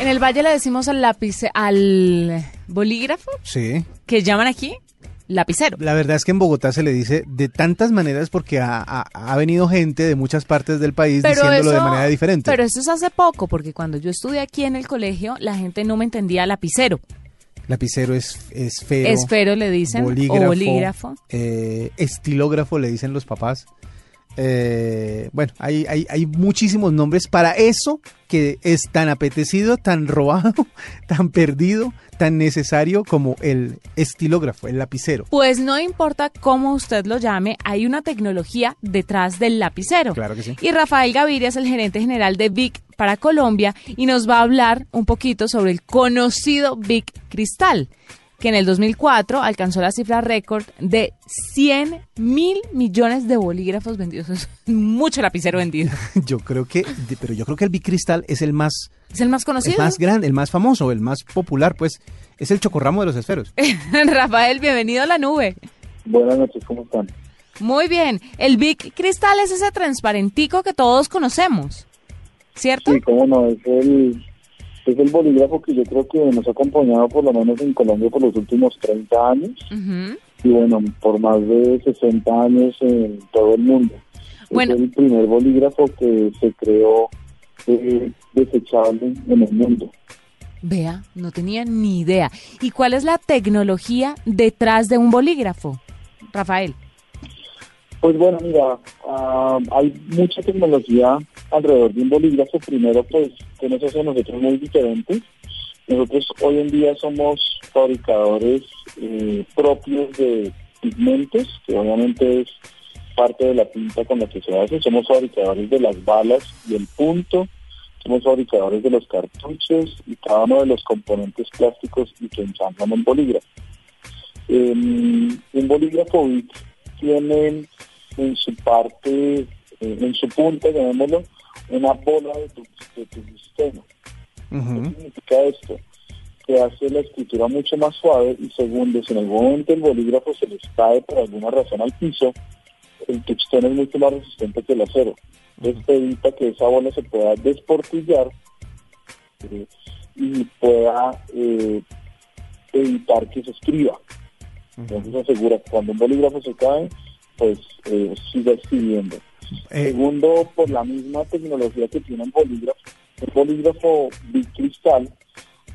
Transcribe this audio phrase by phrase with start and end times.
[0.00, 3.84] En el valle le decimos al lápiz, al bolígrafo, Sí.
[4.04, 4.74] que llaman aquí
[5.28, 5.76] lapicero.
[5.80, 9.06] La verdad es que en Bogotá se le dice de tantas maneras porque ha, ha-
[9.12, 12.48] ha venido gente de muchas partes del país diciéndolo de manera diferente.
[12.50, 15.82] Pero eso es hace poco, porque cuando yo estudié aquí en el colegio, la gente
[15.82, 17.00] no me entendía lapicero.
[17.66, 19.08] Lapicero es esfero.
[19.08, 21.14] Esfero le dicen, bolígrafo, o bolígrafo.
[21.30, 23.66] eh, estilógrafo le dicen los papás.
[24.36, 30.66] Eh, bueno, hay, hay, hay muchísimos nombres para eso que es tan apetecido, tan robado,
[31.06, 35.24] tan perdido, tan necesario como el estilógrafo, el lapicero.
[35.30, 40.14] Pues no importa cómo usted lo llame, hay una tecnología detrás del lapicero.
[40.14, 40.56] Claro que sí.
[40.60, 44.42] Y Rafael Gaviria es el gerente general de Vic para Colombia y nos va a
[44.42, 47.88] hablar un poquito sobre el conocido Vic Cristal,
[48.38, 51.12] que en el 2004 alcanzó la cifra récord de
[51.54, 54.28] 100 mil millones de bolígrafos vendidos.
[54.30, 55.90] Es mucho lapicero vendido.
[56.26, 56.84] Yo creo que,
[57.20, 59.78] pero yo creo que el bicristal es el más, Es el más el conocido.
[59.78, 62.00] más grande, el más famoso, el más popular, pues
[62.38, 63.52] es el chocorramo de los esferos.
[64.06, 65.56] Rafael, bienvenido a la nube.
[66.04, 67.08] Buenas noches, ¿cómo están?
[67.60, 68.20] Muy bien.
[68.38, 71.86] El Vic Cristal es ese transparentico que todos conocemos,
[72.54, 72.92] ¿cierto?
[72.92, 74.24] Sí, cómo no, es el,
[74.92, 78.10] es el bolígrafo que yo creo que nos ha acompañado por lo menos en Colombia
[78.10, 79.52] por los últimos 30 años
[80.44, 83.94] y bueno, por más de 60 años en todo el mundo.
[84.50, 84.74] Bueno.
[84.74, 87.08] Es el primer bolígrafo que se creó
[87.66, 89.90] eh, desechable en el mundo.
[90.62, 92.30] Vea, no tenía ni idea.
[92.60, 95.80] ¿Y cuál es la tecnología detrás de un bolígrafo?
[96.32, 96.74] Rafael.
[98.00, 101.18] Pues bueno, mira, ah, hay mucha tecnología
[101.50, 102.58] alrededor de un bolígrafo.
[102.60, 105.22] Primero, pues, que nos hace a nosotros muy diferentes.
[105.88, 108.62] Nosotros hoy en día somos fabricadores
[109.00, 112.48] eh, propios de pigmentos, que obviamente es
[113.16, 114.80] parte de la tinta con la que se hace.
[114.80, 117.48] Somos fabricadores de las balas y el punto.
[118.02, 122.92] Somos fabricadores de los cartuchos y cada uno de los componentes plásticos y que ensamblan
[122.92, 123.46] un bolígrafo.
[124.48, 126.28] Em, un bolígrafo
[127.00, 127.64] tiene
[128.16, 129.46] en su parte, eh,
[129.80, 131.22] en su punta, llamémoslo,
[131.68, 132.62] una bola de tu,
[132.96, 133.82] de tu sistema.
[134.50, 135.76] ¿Qué significa esto?
[136.46, 140.32] Que hace la escritura mucho más suave y segundo, si en algún momento el bolígrafo
[140.34, 142.32] se les cae por alguna razón al piso,
[143.08, 145.14] el touchstone es mucho más resistente que el acero.
[145.60, 148.28] Entonces evita que esa bola se pueda desportillar
[149.50, 149.66] eh,
[150.14, 151.82] y pueda eh,
[152.72, 153.98] evitar que se escriba.
[154.76, 156.88] Entonces asegura que cuando un bolígrafo se cae,
[157.36, 159.16] pues eh, siga escribiendo.
[159.70, 162.78] Eh, Segundo, por la misma tecnología que tiene el bolígrafo,
[163.20, 165.08] el bolígrafo bicristal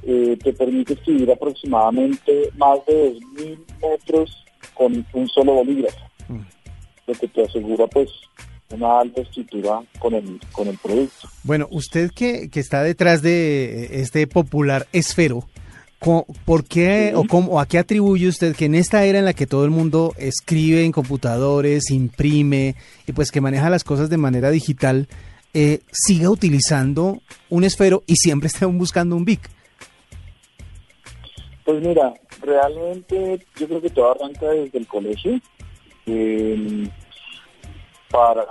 [0.04, 6.42] eh, te permite escribir aproximadamente más de 2.000 metros con un solo bolígrafo, Mm.
[7.08, 8.10] lo que te asegura pues
[8.72, 11.28] una alta escritura con el, con el producto.
[11.44, 15.44] Bueno, usted que, que está detrás de este popular esfero,
[16.02, 19.34] ¿por qué o, cómo, o a qué atribuye usted que en esta era en la
[19.34, 22.76] que todo el mundo escribe en computadores, imprime
[23.06, 25.08] y pues que maneja las cosas de manera digital,
[25.54, 27.20] eh, siga utilizando
[27.50, 29.48] un esfero y siempre esté buscando un BIC?
[31.66, 35.40] Pues mira, realmente yo creo que todo arranca desde el colegio.
[36.08, 36.90] Eh,
[38.10, 38.44] para,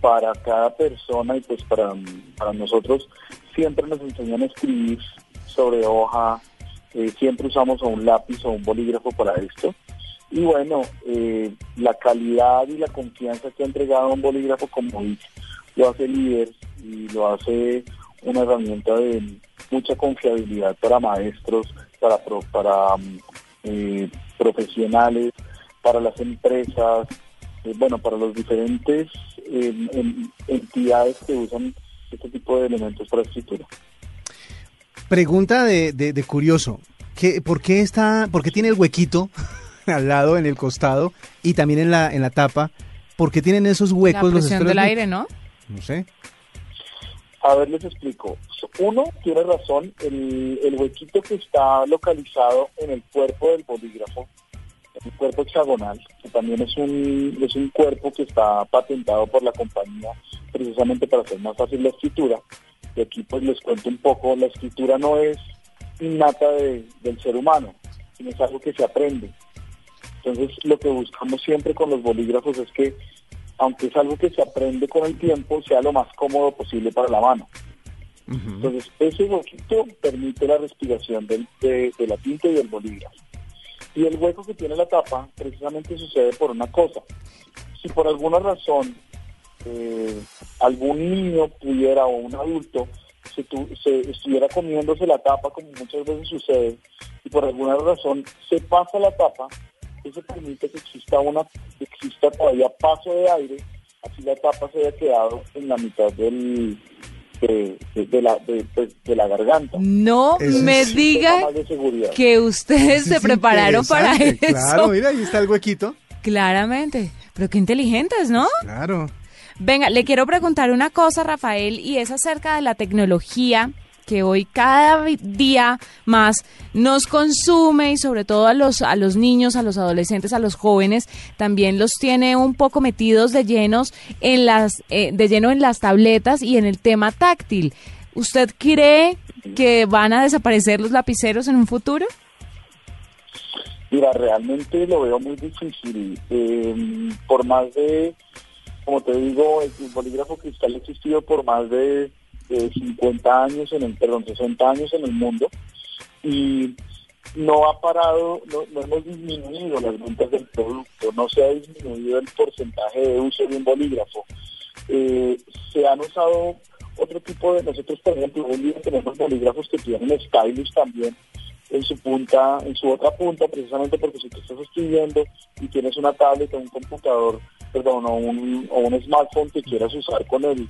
[0.00, 1.92] para cada persona y pues para,
[2.36, 3.08] para nosotros
[3.54, 4.98] siempre nos enseñan a escribir
[5.54, 6.40] sobre hoja,
[6.94, 9.74] eh, siempre usamos un lápiz o un bolígrafo para esto.
[10.30, 15.26] Y bueno, eh, la calidad y la confianza que ha entregado un bolígrafo como dice,
[15.76, 16.50] lo hace líder
[16.82, 17.84] y lo hace
[18.22, 19.22] una herramienta de
[19.70, 23.18] mucha confiabilidad para maestros, para, pro- para mm,
[23.64, 25.32] eh, profesionales,
[25.82, 27.06] para las empresas,
[27.64, 31.74] eh, bueno, para los diferentes eh, en- entidades que usan
[32.10, 33.66] este tipo de elementos para escritura.
[35.08, 36.80] Pregunta de, de- de curioso,
[37.16, 39.28] ¿qué, ¿por, qué está, ¿por qué tiene el huequito
[39.86, 42.70] al lado, en el costado y también en la, en la tapa?
[43.16, 45.26] ¿Por qué tienen esos La huecos los presión esferos del aire, ¿no?
[45.68, 46.06] No sé.
[47.42, 48.38] A ver, les explico.
[48.80, 54.26] Uno, tiene razón, el, el huequito que está localizado en el cuerpo del bolígrafo,
[55.04, 59.52] el cuerpo hexagonal, que también es un, es un cuerpo que está patentado por la
[59.52, 60.10] compañía
[60.50, 62.38] precisamente para hacer más fácil la escritura.
[62.96, 65.36] Y aquí pues les cuento un poco, la escritura no es
[66.00, 67.74] innata de- del ser humano,
[68.16, 69.30] sino es algo que se aprende.
[70.22, 72.96] Entonces lo que buscamos siempre con los bolígrafos es que
[73.58, 77.08] aunque es algo que se aprende con el tiempo, sea lo más cómodo posible para
[77.08, 77.48] la mano.
[78.26, 78.48] Ujú.
[78.48, 83.14] Entonces, ese huequito permite la respiración del- de, de la tinta y del bolígrafo.
[83.94, 87.00] Y el hueco que tiene la tapa precisamente sucede por una cosa.
[87.80, 88.96] Si por alguna razón
[89.66, 90.20] eh,
[90.60, 92.88] algún niño pudiera o un adulto
[93.34, 93.44] se,
[93.82, 96.76] se estuviera comiéndose la tapa, como muchas veces sucede,
[97.24, 99.48] y por alguna razón se pasa la tapa,
[100.04, 101.44] eso permite que exista una,
[101.78, 103.56] que exista todavía paso de aire,
[104.02, 106.78] así la tapa se haya quedado en la mitad del
[107.40, 109.76] de, la, pues, de, la garganta.
[109.78, 111.48] No me diga
[112.14, 114.38] que ustedes se prepararon para eso.
[114.40, 115.94] Claro, mira, ahí está el huequito.
[116.22, 118.46] Claramente, pero qué inteligentes, ¿no?
[118.62, 119.10] Claro.
[119.58, 123.70] Venga, le quiero preguntar una cosa, Rafael, y es acerca de la tecnología
[124.06, 129.56] que hoy cada día más nos consume y sobre todo a los a los niños,
[129.56, 131.08] a los adolescentes, a los jóvenes
[131.38, 135.80] también los tiene un poco metidos de llenos en las eh, de lleno en las
[135.80, 137.72] tabletas y en el tema táctil.
[138.14, 139.16] ¿Usted cree
[139.56, 142.06] que van a desaparecer los lapiceros en un futuro?
[143.90, 146.18] Mira, realmente lo veo muy difícil.
[146.30, 148.14] Em, por más de,
[148.84, 152.10] como te digo, el bolígrafo cristal ha existido por más de
[152.48, 155.48] de 50 años, en el, perdón, 60 años en el mundo
[156.22, 156.74] y
[157.34, 162.28] no ha parado, no, hemos disminuido las ventas del producto, no se ha disminuido el
[162.36, 164.24] porcentaje de uso de un bolígrafo.
[164.88, 165.36] Eh,
[165.72, 166.56] se han usado
[166.96, 171.16] otro tipo de, nosotros por ejemplo, hoy día tenemos bolígrafos que tienen stylus también
[171.70, 175.24] en su punta, en su otra punta, precisamente porque si tú estás escribiendo
[175.60, 177.40] y tienes una tablet o un computador,
[177.74, 180.66] perdón, o un, o un smartphone que quieras usar con el,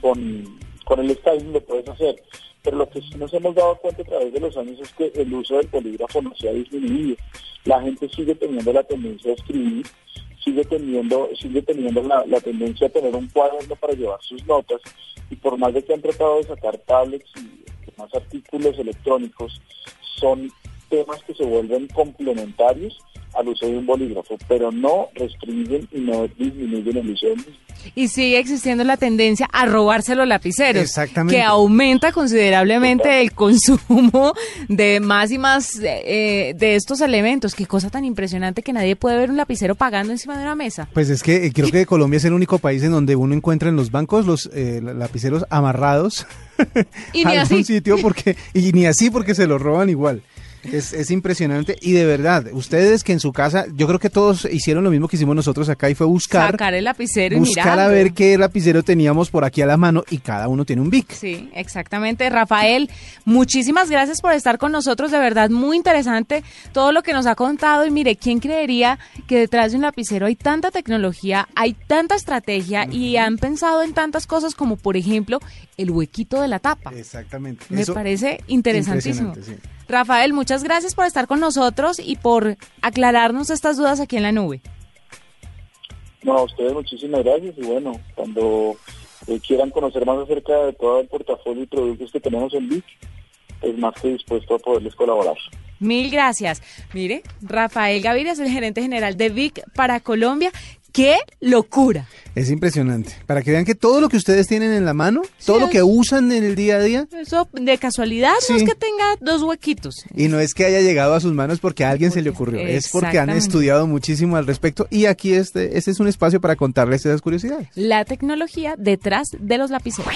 [0.00, 2.22] con con el styling lo puedes hacer.
[2.62, 5.10] Pero lo que sí nos hemos dado cuenta a través de los años es que
[5.14, 7.16] el uso del polígrafo no se ha disminuido.
[7.64, 9.86] La gente sigue teniendo la tendencia a escribir,
[10.44, 14.80] sigue teniendo, sigue teniendo la, tendencia a tener un cuaderno para llevar sus notas
[15.30, 19.60] y por más de que han tratado de sacar tablets y más artículos electrónicos,
[20.18, 20.50] son
[20.88, 22.98] temas que se vuelven complementarios
[23.38, 27.52] al uso de un bolígrafo, pero no restringen y no disminuyen el uso del mismo.
[27.94, 31.34] Y sigue existiendo la tendencia a robarse los lapiceros, Exactamente.
[31.36, 34.34] que aumenta considerablemente el consumo
[34.68, 37.54] de más y más eh, de estos elementos.
[37.54, 40.88] Qué cosa tan impresionante que nadie puede ver un lapicero pagando encima de una mesa.
[40.92, 43.68] Pues es que eh, creo que Colombia es el único país en donde uno encuentra
[43.68, 46.26] en los bancos los eh, lapiceros amarrados
[47.12, 47.64] y ni así.
[47.64, 50.22] sitio porque y ni así porque se los roban igual.
[50.64, 54.44] Es, es, impresionante y de verdad, ustedes que en su casa, yo creo que todos
[54.44, 56.52] hicieron lo mismo que hicimos nosotros acá y fue buscar.
[56.52, 60.04] Sacar el lapicero y Buscar a ver qué lapicero teníamos por aquí a la mano
[60.10, 61.12] y cada uno tiene un Bic.
[61.12, 62.30] Sí, exactamente.
[62.30, 62.90] Rafael,
[63.24, 67.34] muchísimas gracias por estar con nosotros, de verdad muy interesante todo lo que nos ha
[67.34, 72.14] contado y mire, ¿quién creería que detrás de un lapicero hay tanta tecnología, hay tanta
[72.14, 75.40] estrategia y han pensado en tantas cosas como por ejemplo
[75.76, 76.92] el huequito de la tapa?
[76.94, 77.66] Exactamente.
[77.68, 79.34] Me parece interesantísimo.
[79.92, 84.32] Rafael, muchas gracias por estar con nosotros y por aclararnos estas dudas aquí en la
[84.32, 84.62] nube.
[86.22, 88.74] No, a ustedes muchísimas gracias y bueno, cuando
[89.26, 92.84] eh, quieran conocer más acerca de todo el portafolio y productos que tenemos en VIC,
[93.60, 95.36] es más que dispuesto a poderles colaborar.
[95.78, 96.62] Mil gracias.
[96.94, 100.52] Mire, Rafael Gaviria es el gerente general de VIC para Colombia.
[100.92, 102.06] ¡Qué locura!
[102.34, 103.12] Es impresionante.
[103.26, 105.82] Para que vean que todo lo que ustedes tienen en la mano, todo lo que
[105.82, 107.08] usan en el día a día.
[107.12, 110.04] Eso de casualidad no es que tenga dos huequitos.
[110.14, 112.60] Y no es que haya llegado a sus manos porque a alguien se le ocurrió.
[112.60, 114.86] Es porque han estudiado muchísimo al respecto.
[114.90, 117.68] Y aquí este, este es un espacio para contarles esas curiosidades.
[117.74, 120.10] La tecnología detrás de los lapiceros.